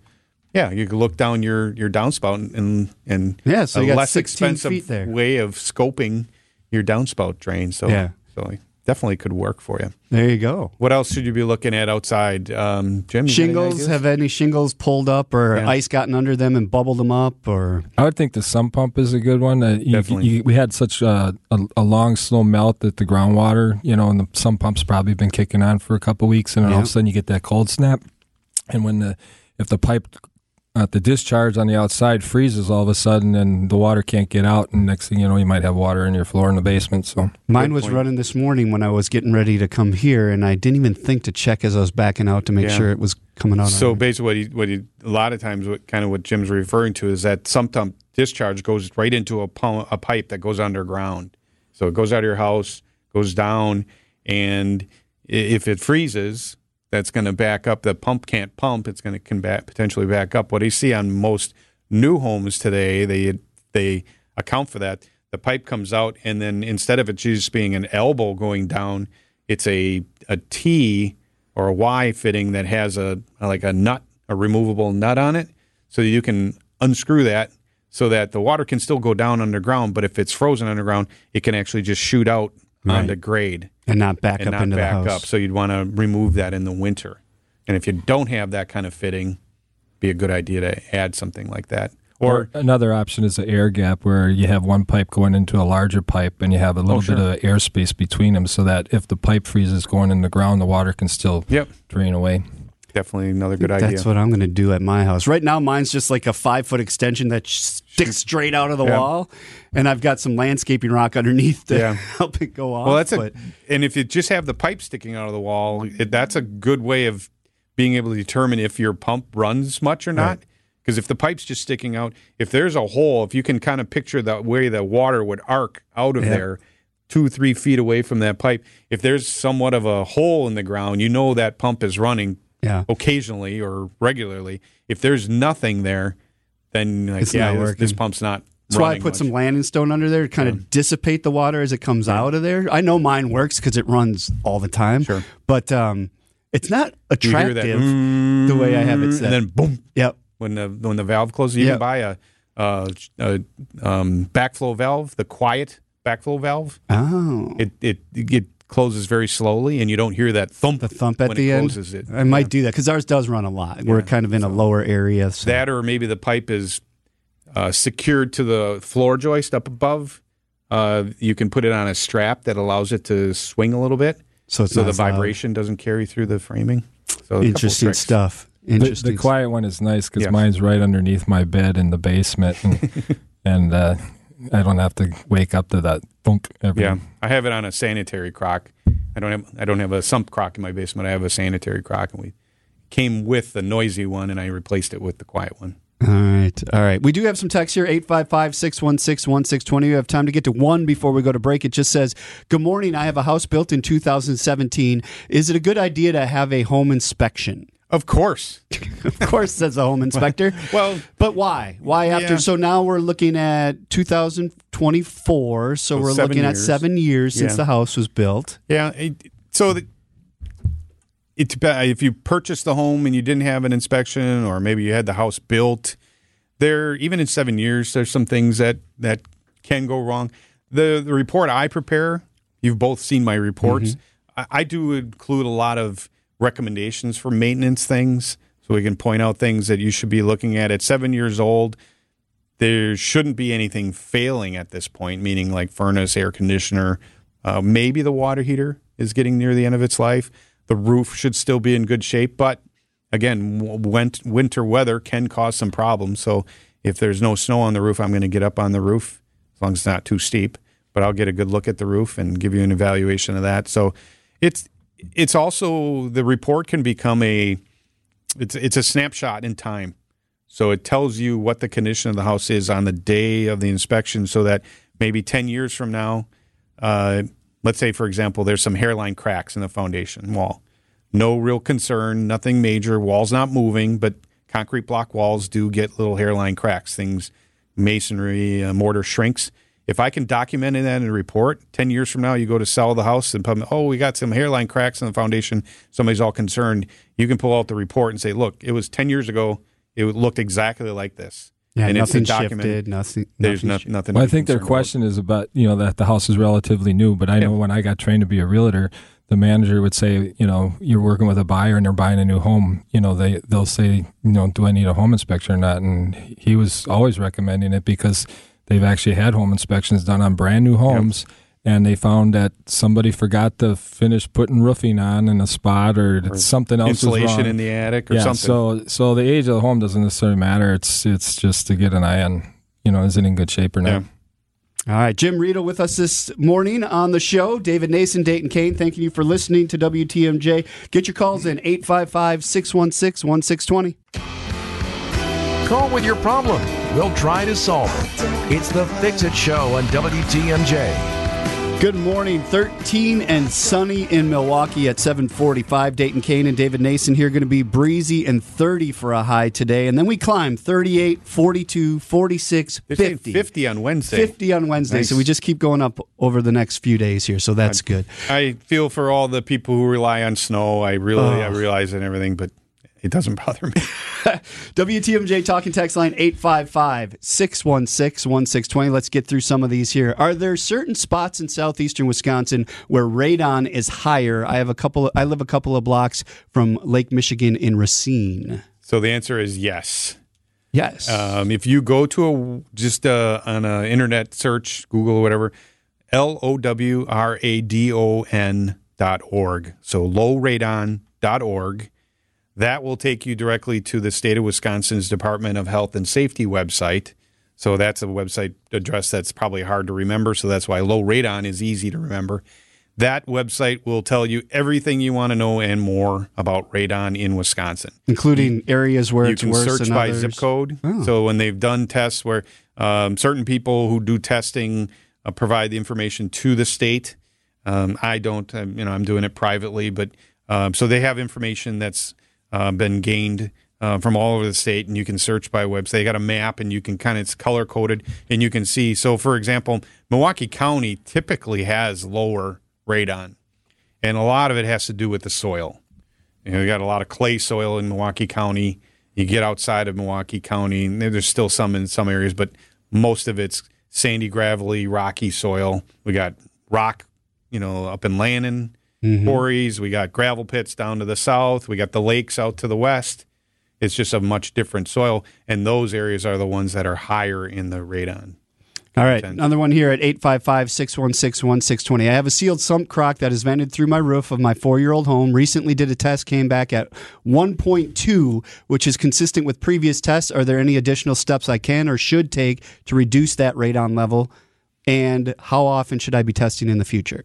[0.54, 4.90] yeah, you can look down your your downspout and and, Yeah, so a less expensive
[4.90, 6.26] way of scoping
[6.72, 7.72] your downspout drain.
[7.72, 8.10] So Yeah.
[8.36, 8.52] so
[8.90, 9.92] definitely could work for you.
[10.10, 10.72] There you go.
[10.80, 13.28] What else should you be looking at outside, um, Jim?
[13.28, 15.70] you got any Shingles have any shingles pulled up or Yeah.
[15.70, 18.98] ice gotten under them and bubbled them up or I would think the sump pump
[18.98, 19.62] is a good one.
[19.62, 20.28] Uh, you, Definitely.
[20.28, 24.10] you- we had such a, a, a long, slow melt that the groundwater, you know,
[24.10, 26.80] and the sump pump's probably been kicking on for a couple weeks, and then all
[26.80, 28.02] of a sudden you get that cold snap.
[28.70, 29.16] And when the
[29.60, 30.08] if the pipe
[30.80, 34.30] at the discharge on the outside freezes all of a sudden, and the water can't
[34.30, 36.56] get out, and next thing you know, you might have water in your floor in
[36.56, 37.06] the basement.
[37.06, 37.96] So mine was point.
[37.96, 40.94] running this morning when I was getting ready to come here and I didn't even
[40.94, 42.78] think to check as I was backing out to make Yeah.
[42.78, 43.70] sure it was coming out.
[43.70, 44.00] So all right.
[44.00, 46.94] basically, what he, what he, a lot of times, what kind of what Jim's referring
[46.96, 50.60] to is that sump pump discharge goes right into a pump, a pipe that goes
[50.60, 51.36] underground.
[51.72, 52.82] So it goes out of your house,
[53.14, 53.86] goes down,
[54.26, 54.86] and
[55.26, 56.58] if it freezes,
[56.92, 57.84] that's going to back up.
[57.84, 60.52] The pump can't pump; it's going to back, potentially back up.
[60.52, 61.54] What you see on most
[61.90, 63.40] new homes today, they
[63.72, 64.04] they
[64.38, 65.08] account for that.
[65.32, 69.08] The pipe comes out, and then instead of it just being an elbow going down,
[69.48, 71.16] it's a a T
[71.56, 75.50] or a Y fitting that has a like a nut, a removable nut on it,
[75.88, 77.52] so you can unscrew that
[77.90, 79.94] so that the water can still go down underground.
[79.94, 82.54] But if it's frozen underground, it can actually just shoot out
[82.92, 85.24] onto grade and not back and up not into back the house.
[85.24, 85.28] up.
[85.28, 87.22] So you'd want to remove that in the winter.
[87.68, 89.38] And if you don't have that kind of fitting,
[90.00, 91.92] be a good idea to add something like that.
[92.22, 95.64] Or another option is an air gap where you have one pipe going into a
[95.64, 97.16] larger pipe and you have a little Oh, sure.
[97.16, 100.60] bit of airspace between them so that if the pipe freezes going in the ground,
[100.60, 101.70] the water can still Yep.
[101.88, 102.44] drain away.
[102.94, 103.90] Definitely another good idea.
[103.90, 105.28] That's what I'm going to do at my house.
[105.28, 108.86] Right now, mine's just like a five foot extension that sticks straight out of the
[108.86, 108.98] Yeah.
[109.00, 109.30] wall,
[109.74, 111.94] and I've got some landscaping rock underneath to Yeah.
[112.18, 112.88] help it go off.
[112.88, 113.32] Well, that's a,
[113.68, 116.42] and if you just have the pipe sticking out of the wall, it, that's a
[116.42, 117.30] good way of
[117.76, 120.40] being able to determine if your pump runs much or not.
[120.82, 123.80] Because if the pipe's just sticking out, if there's a hole, if you can kind
[123.80, 126.30] of picture the way the water would arc out of Yeah.
[126.32, 126.60] there,
[127.10, 130.64] two three feet away from that pipe, if there's somewhat of a hole in the
[130.64, 134.62] ground, you know that pump is running yeah, occasionally or regularly.
[134.88, 136.16] If there's nothing there,
[136.72, 138.44] then like It's yeah, not this, this pump's not.
[138.70, 139.16] that's why I put much.
[139.16, 142.34] some landing stone under there to kind of dissipate the water as it comes out
[142.34, 142.68] of there.
[142.72, 145.04] I know mine works because it runs all the time.
[145.04, 145.24] Sure.
[145.48, 146.10] but um,
[146.54, 149.26] it's not attractive that, the way I have it set.
[149.26, 150.18] and then boom, yep.
[150.38, 151.58] when the when the valve closes.
[151.58, 151.74] You Yep.
[151.74, 152.16] can buy a,
[152.58, 153.34] a, a
[153.88, 156.80] um, backflow valve, the quiet backflow valve.
[156.90, 160.80] Oh, It it it closes very slowly, and you don't hear that thump.
[160.80, 161.70] the thump at when the it end.
[161.72, 162.06] Closes it.
[162.14, 163.84] I might do that because ours does run a lot.
[163.84, 165.32] We're kind of in a lower area.
[165.32, 165.50] So.
[165.50, 166.80] that, or maybe the pipe is
[167.56, 170.22] uh, secured to the floor joist up above.
[170.72, 173.98] Uh, you can put it on a strap that allows it to swing a little
[173.98, 175.12] bit, so it's so the as loud.
[175.14, 176.84] vibration doesn't carry through the framing.
[177.08, 178.48] So a couple Interesting stuff.
[178.64, 179.12] The, Interesting.
[179.14, 180.30] the quiet one is nice because Yeah.
[180.30, 183.96] mine's right underneath my bed in the basement, and, and uh,
[184.54, 186.84] I don't have to wake up to that thunk every.
[186.84, 188.72] Yeah, I have it on a sanitary crock.
[189.16, 191.08] I don't have I don't have a sump crock in my basement.
[191.08, 192.34] I have a sanitary crock, and we
[192.90, 195.76] came with the noisy one, and I replaced it with the quiet one.
[196.08, 196.64] All right.
[196.72, 197.02] All right.
[197.02, 199.88] We do have some text here 855 616 1620.
[199.88, 201.66] We have time to get to one before we go to break.
[201.66, 202.16] It just says,
[202.48, 202.96] Good morning.
[202.96, 205.02] I have a house built in 2017.
[205.28, 207.68] Is it a good idea to have a home inspection?
[207.90, 208.62] Of course.
[209.04, 210.54] Of course, says the home inspector.
[210.74, 211.78] Well, But why?
[211.82, 212.34] Why after?
[212.34, 212.38] Yeah.
[212.40, 215.76] So now we're looking at 2024.
[215.76, 218.60] So, So we're looking at seven years since the house was built.
[218.68, 218.90] yeah.
[218.92, 219.88] It, so the,
[221.36, 224.84] it uh, if you purchased the home and you didn't have an inspection, or maybe
[224.84, 225.96] you had the house built,
[226.60, 229.22] there even in seven years, there's some things that that
[229.64, 230.30] can go wrong.
[230.70, 232.24] The the report I prepare,
[232.62, 233.92] you've both seen my reports.
[233.92, 234.42] Mm-hmm.
[234.42, 239.22] I, I do include a lot of recommendations for maintenance things, so we can point
[239.22, 241.76] out things that you should be looking at at seven years old.
[242.60, 247.00] There shouldn't be anything failing at this point, meaning like furnace, air conditioner,
[247.44, 250.30] uh, maybe the water heater is getting near the end of its life.
[250.68, 252.62] The roof should still be in good shape, but
[253.12, 256.20] again, winter weather can cause some problems.
[256.20, 256.46] So
[256.84, 259.22] if there's no snow on the roof, I'm going to get up on the roof
[259.56, 260.58] as long as it's not too steep.
[260.92, 263.44] But I'll get a good look at the roof and give you an evaluation of
[263.44, 263.68] that.
[263.68, 263.94] So
[264.42, 264.68] it's
[265.16, 267.58] it's also the report can become a
[268.38, 269.96] it's it's a snapshot in time.
[270.48, 273.60] So it tells you what the condition of the house is on the day of
[273.60, 274.64] the inspection, so that
[275.00, 276.28] maybe ten years from now,
[276.80, 277.24] uh,
[277.64, 280.64] let's say for example, there's some hairline cracks in the foundation wall.
[281.12, 283.00] No real concern, nothing major.
[283.00, 284.16] Walls not moving, but
[284.48, 286.96] concrete block walls do get little hairline cracks.
[286.96, 287.32] Things,
[287.76, 289.52] masonry, uh, mortar shrinks.
[289.90, 292.66] If I can document that in a report, 10 years from now, you go to
[292.66, 295.64] sell the house and, pub- oh, we got some hairline cracks in the foundation.
[295.92, 296.86] Somebody's all concerned.
[297.18, 299.62] You can pull out the report and say, look, it was 10 years ago.
[299.96, 301.52] It looked exactly like this.
[301.76, 302.88] Yeah, and nothing it's a shifted.
[302.88, 303.26] Nothing.
[303.38, 304.16] There's nothing no, nothing.
[304.16, 304.68] Well, I think their concerned about.
[304.68, 307.72] question is about you know that the house is relatively new, but I know when
[307.72, 308.90] I got trained to be a realtor,
[309.30, 312.26] the manager would say, you know, you're working with a buyer and they're buying a
[312.26, 312.84] new home.
[312.90, 315.78] You know, they they'll say, you know, do I need a home inspection or not?
[315.78, 318.26] And he was always recommending it because
[318.70, 321.26] they've actually had home inspections done on brand new homes.
[321.66, 326.22] And they found that somebody forgot to finish putting roofing on in a spot, or,
[326.22, 328.38] that something else insulation in the attic or yeah, something.
[328.38, 330.74] so so the age of the home doesn't necessarily matter.
[330.74, 332.44] It's it's just to get an eye on,
[332.86, 333.90] you know, is it in good shape or not.
[333.90, 334.08] Yeah.
[334.88, 337.60] All right, Jim Riedel with us this morning on the show.
[337.60, 340.66] David Nason, Dayton Kane, thanking you for listening to WTMJ.
[340.92, 344.39] Get your calls in 855 616 1620.
[345.70, 346.60] Call with your problem.
[346.96, 348.52] We'll try to solve it.
[348.52, 351.80] It's the Fix It Show on WTMJ.
[351.80, 352.42] Good morning.
[352.42, 355.96] 13 and sunny in Milwaukee at 745.
[355.96, 359.50] Dayton Kane and David Nason here going to be breezy and 30 for a high
[359.50, 359.88] today.
[359.88, 363.32] And then we climb 38, 42, 46, 50.
[363.32, 364.18] 50 on Wednesday.
[364.18, 364.98] 50 on Wednesday.
[364.98, 365.10] Nice.
[365.10, 367.38] So we just keep going up over the next few days here.
[367.38, 368.06] So that's good.
[368.28, 370.82] I feel for all the people who rely on snow.
[370.82, 372.50] I really, I realize and everything, but
[373.02, 373.74] it doesn't bother me.
[374.76, 378.90] WTMJ talking text line 855 616 1620.
[378.90, 380.16] Let's get through some of these here.
[380.18, 384.46] Are there certain spots in southeastern Wisconsin where radon is higher?
[384.46, 388.64] I have a couple I live a couple of blocks from Lake Michigan in Racine.
[388.82, 390.18] So the answer is yes.
[390.72, 391.10] Yes.
[391.10, 395.52] Um, if you go to a just uh, on an internet search, Google or whatever,
[396.12, 399.74] L O W R A D O N dot org.
[399.82, 401.90] So lowradon dot org.
[402.60, 406.46] That will take you directly to the state of Wisconsin's Department of Health and Safety
[406.46, 407.14] website.
[407.56, 410.36] So that's a website address that's probably hard to remember.
[410.36, 412.44] So that's why low radon is easy to remember.
[412.98, 417.38] That website will tell you everything you want to know and more about radon in
[417.38, 420.20] Wisconsin including areas where you it's can worse search than by others.
[420.20, 420.80] zip code.
[420.84, 421.04] Oh.
[421.04, 422.44] So when they've done tests where
[422.76, 424.90] um, certain people who do testing
[425.24, 427.16] uh, provide the information to the state,
[427.66, 428.54] um, I don't.
[428.54, 430.10] um, you know, I'm doing it privately, but
[430.50, 432.16] um, so they have information that's
[432.52, 433.52] uh, been gained.
[433.82, 435.92] Uh, from all over the state, and you can search by website.
[435.92, 438.66] They got a map, and you can kind of it's color coded, and you can
[438.66, 438.94] see.
[438.94, 443.36] So, for example, Milwaukee County typically has lower radon,
[444.04, 445.80] and a lot of it has to do with the soil.
[446.44, 448.82] You know, we got a lot of clay soil in Milwaukee County.
[449.14, 452.50] You get outside of Milwaukee County, and there's still some in some areas, but
[452.92, 455.84] most of it's sandy, gravelly, rocky soil.
[456.04, 456.36] We got
[456.70, 457.06] rock,
[457.50, 459.26] you know, up in Lannon Mm-hmm.
[459.26, 459.80] quarries.
[459.80, 461.70] We got gravel pits down to the south.
[461.70, 463.26] We got the lakes out to the west.
[463.80, 467.48] It's just a much different soil, and those areas are the ones that are higher
[467.48, 468.36] in the radon.
[468.98, 472.10] All right, another one here at 855 616 1620.
[472.10, 474.80] I have a sealed sump crock that is vented through my roof of my four
[474.80, 475.32] year old home.
[475.32, 476.90] Recently did a test, came back at
[477.26, 480.32] 1.2, which is consistent with previous tests.
[480.32, 484.30] Are there any additional steps I can or should take to reduce that radon level?
[484.86, 487.24] And how often should I be testing in the future?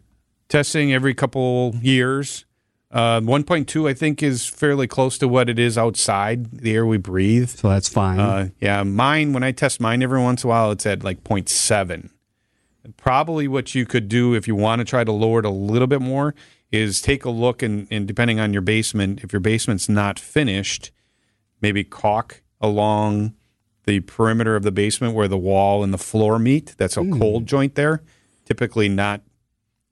[0.49, 2.45] Testing every couple years.
[2.91, 6.97] Uh, 1.2, I think, is fairly close to what it is outside the air we
[6.97, 7.49] breathe.
[7.49, 8.19] So that's fine.
[8.19, 11.23] Uh, yeah, mine, when I test mine every once in a while, it's at like
[11.23, 12.09] 0.7.
[12.95, 15.87] Probably what you could do if you want to try to lower it a little
[15.87, 16.35] bit more
[16.71, 20.91] is take a look and, and depending on your basement, if your basement's not finished,
[21.61, 23.33] maybe caulk along
[23.85, 26.75] the perimeter of the basement where the wall and the floor meet.
[26.77, 28.03] That's a cold joint there.
[28.45, 29.21] Typically not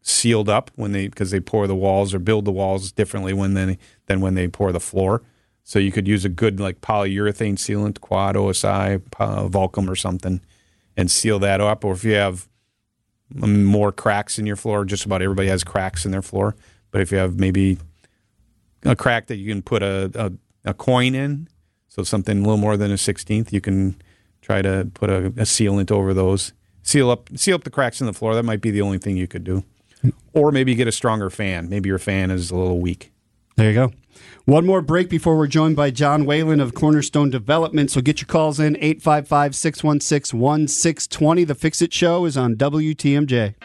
[0.04, 3.54] sealed up when they because they pour the walls or build the walls differently when
[3.54, 5.24] they than when they pour the floor.
[5.64, 10.42] So you could use a good like polyurethane sealant, quad OSI, uh, Vulkem or something,
[10.98, 11.86] and seal that up.
[11.86, 12.50] Or if you have
[13.42, 16.56] um, more cracks in your floor, just about everybody has cracks in their floor.
[16.92, 17.78] But if you have maybe
[18.84, 21.48] a crack that you can put a, a, a coin in,
[21.88, 23.96] so something a little more than a sixteenth, you can
[24.42, 26.52] try to put a, a sealant over those.
[26.82, 28.36] Seal up seal up the cracks in the floor.
[28.36, 29.64] That might be the only thing you could do.
[30.34, 31.70] Or maybe get a stronger fan.
[31.70, 33.12] Maybe your fan is a little weak.
[33.56, 33.92] There you go.
[34.46, 37.90] One more break before we're joined by John Whalen of Cornerstone Development.
[37.90, 41.44] So get your calls in 855 616 1620.
[41.46, 43.56] The Fix It Show is on WTMJ.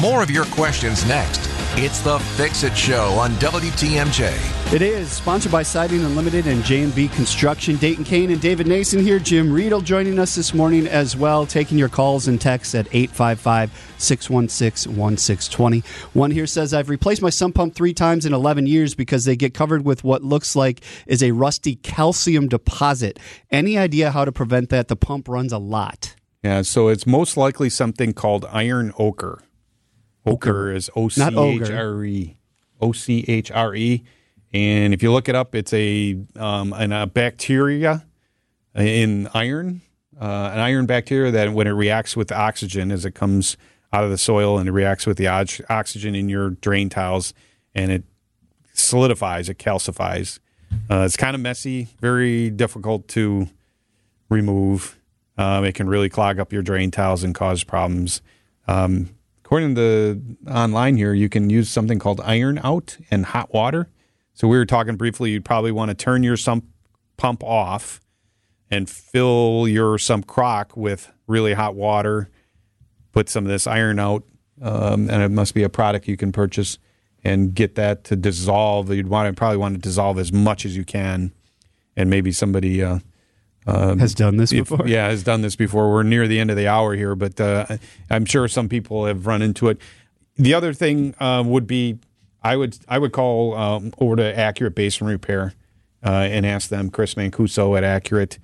[0.00, 1.53] More of your questions next.
[1.76, 4.72] It's the Fix It Show on WTMJ.
[4.72, 7.74] It is sponsored by Siding Unlimited and J&B Construction.
[7.78, 9.18] Dayton Kane and David Nason here.
[9.18, 15.84] Jim Riedel joining us this morning as well, taking your calls and texts at 855-616-1620.
[16.14, 19.34] One here says, I've replaced my sump pump three times in 11 years because they
[19.34, 23.18] get covered with what looks like is a rusty calcium deposit.
[23.50, 24.86] Any idea how to prevent that?
[24.86, 26.14] The pump runs a lot.
[26.44, 29.40] Yeah, so it's most likely something called iron ochre.
[30.26, 31.70] Ochre is O C H.
[31.70, 32.36] R E.
[32.80, 34.04] O C H R E.
[34.52, 38.06] And if you look it up, it's a um, an, a bacteria
[38.76, 39.82] in iron,
[40.20, 43.56] uh, an iron bacteria that when it reacts with oxygen as it comes
[43.92, 47.32] out of the soil and it reacts with the ox- oxygen in your drain tiles
[47.74, 48.04] and it
[48.72, 50.38] solidifies, it calcifies.
[50.90, 53.48] Uh, it's kind of messy, very difficult to
[54.28, 54.98] remove.
[55.38, 58.20] Um, it can really clog up your drain tiles and cause problems.
[58.66, 59.13] Um,
[59.54, 63.88] according to the online here, you can use something called iron out and hot water.
[64.32, 65.30] So we were talking briefly.
[65.30, 66.64] You'd probably want to turn your sump
[67.16, 68.00] pump off
[68.68, 72.30] and fill your sump crock with really hot water.
[73.12, 74.24] Put some of this iron out,
[74.60, 76.78] um, and it must be a product you can purchase
[77.22, 78.92] and get that to dissolve.
[78.92, 81.32] You'd want to probably want to dissolve as much as you can,
[81.96, 82.82] and maybe somebody.
[82.82, 82.98] Uh,
[83.66, 84.86] Has done this if- before.
[84.86, 85.90] yeah, has done this before.
[85.90, 87.78] We're near the end of the hour here, but uh,
[88.10, 89.78] I'm sure some people have run into it.
[90.36, 91.98] The other thing uh, would be
[92.42, 95.54] I would I would call um, over to Accurate Basement Repair
[96.04, 96.90] uh, and ask them.
[96.90, 98.38] Chris Mancuso at Accurate,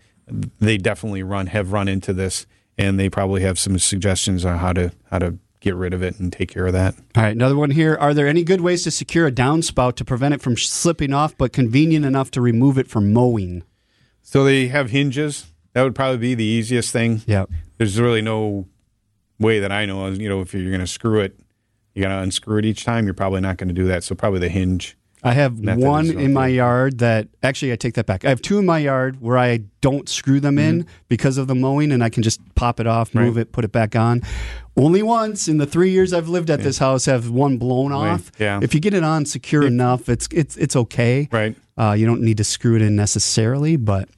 [0.58, 2.46] they definitely run have run into this,
[2.78, 6.18] and they probably have some suggestions on how to how to get rid of it
[6.18, 6.94] and take care of that.
[7.14, 7.94] All right, another one here.
[8.00, 11.36] Are there any good ways to secure a downspout to prevent it from slipping off,
[11.36, 13.62] but convenient enough to remove it from mowing?
[14.30, 15.46] So they have hinges.
[15.72, 17.22] That would probably be the easiest thing.
[17.26, 17.46] Yeah.
[17.78, 18.68] There's really no
[19.40, 20.06] way that I know.
[20.08, 21.36] You know, if you're going to screw it,
[21.94, 23.06] you got to unscrew it each time.
[23.06, 24.04] You're probably not going to do that.
[24.04, 24.96] So probably the hinge.
[25.24, 28.24] I have Method one in my yard that actually I take that back.
[28.24, 31.54] I have two in my yard where I don't screw them in because of the
[31.56, 33.36] mowing and I can just pop it off, move Mm-hmm.
[33.36, 33.42] Right.
[33.42, 34.22] it, put it back on.
[34.76, 38.12] Only once in the 3 years I've lived at this house have one blown Right,
[38.12, 38.30] off.
[38.38, 38.60] yeah.
[38.62, 41.28] If you get it on secure enough, it's it's it's okay.
[41.32, 41.56] Right.
[41.76, 44.08] Uh, you don't need to screw it in necessarily, but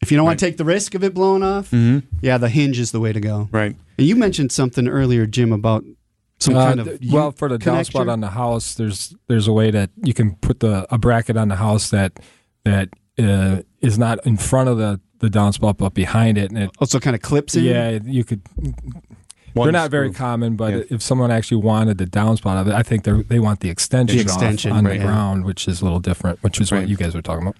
[0.00, 1.72] if you don't want to take the risk of it blowing off,
[2.20, 3.44] yeah, the hinge is the way to go.
[3.46, 3.56] Mm-hmm.
[3.56, 3.76] Right.
[3.98, 5.84] And you mentioned something earlier, Jim, about
[6.40, 7.90] some Uh, kind of th- well for the connector?
[7.90, 11.36] downspout on the house there's there's a way that you can put the a bracket
[11.36, 12.20] on the house that
[12.64, 16.70] that uh, is not in front of the the downspout but behind it and it
[16.78, 17.64] also kind of clips in.
[17.64, 18.40] yeah you could
[19.54, 20.82] One they're not very common but Yeah.
[20.90, 24.16] if someone actually wanted the downspout of it i think they they want the extension,
[24.16, 25.00] The extension, off on right.
[25.00, 26.82] the ground which is a little different which is Right.
[26.82, 27.56] what you guys were talking about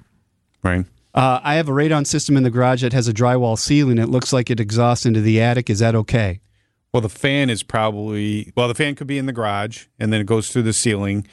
[0.63, 0.87] Right.
[1.19, 3.99] Uh, I have a radon system in the garage that has a drywall ceiling.
[3.99, 5.69] It looks like it exhausts into the attic.
[5.69, 6.39] Is that okay?
[6.93, 8.69] Well, the fan is probably well.
[8.69, 11.27] The fan could be in the garage, and then it goes through the ceiling.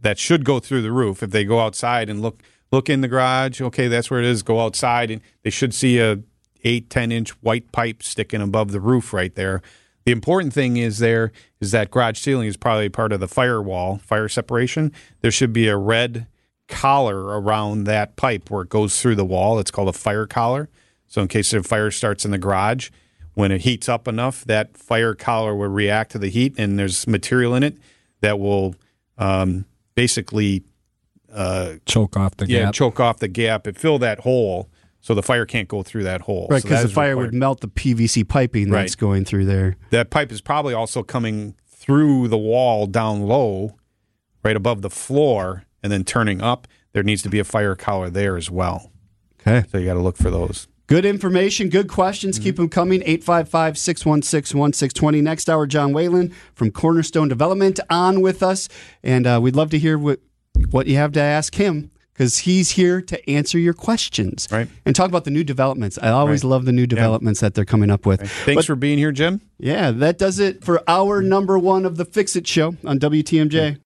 [0.00, 1.24] That should go through the roof.
[1.24, 4.44] If they go outside and look look in the garage, okay, that's where it is.
[4.44, 6.20] Go outside, and they should see a
[6.62, 9.60] eight ten inch white pipe sticking above the roof right there.
[10.04, 13.98] The important thing is there is that garage ceiling is probably part of the firewall,
[13.98, 14.92] fire separation.
[15.20, 16.28] There should be a red
[16.68, 19.58] collar around that pipe where it goes through the wall.
[19.58, 20.68] It's called a fire collar.
[21.06, 22.90] So in case a fire starts in the garage,
[23.34, 27.06] when it heats up enough, that fire collar will react to the heat, and there's
[27.06, 27.78] material in it
[28.20, 28.74] that will
[29.18, 30.64] um, basically
[31.86, 34.68] choke off the yeah gap choke off the gap and fill that hole,
[35.00, 36.46] so the fire can't go through that hole.
[36.50, 37.32] Right, because that the fire required.
[37.32, 39.76] would melt the PVC piping that's going through there.
[39.90, 43.76] that pipe is probably also coming through the wall down low,
[44.44, 46.66] right above the floor, and then turning up.
[46.92, 48.90] There needs to be a fire collar there as well.
[49.40, 49.66] Okay.
[49.70, 50.68] So you got to look for those.
[50.88, 52.38] Good information, good questions.
[52.38, 53.00] Keep them coming.
[53.02, 55.20] 855 616 1620.
[55.22, 58.68] Next hour, John Whalen from Cornerstone Development on with us.
[59.02, 60.20] And uh, we'd love to hear what,
[60.70, 64.46] what you have to ask him because he's here to answer your questions.
[64.52, 64.68] Right.
[64.84, 65.98] And talk about the new developments.
[66.02, 66.50] I always Right.
[66.50, 68.20] love the new developments that they're coming up with.
[68.20, 69.40] Thanks But- for being here, Jim.
[69.58, 73.78] Yeah, that does it for hour number one of the Fix It show on WTMJ.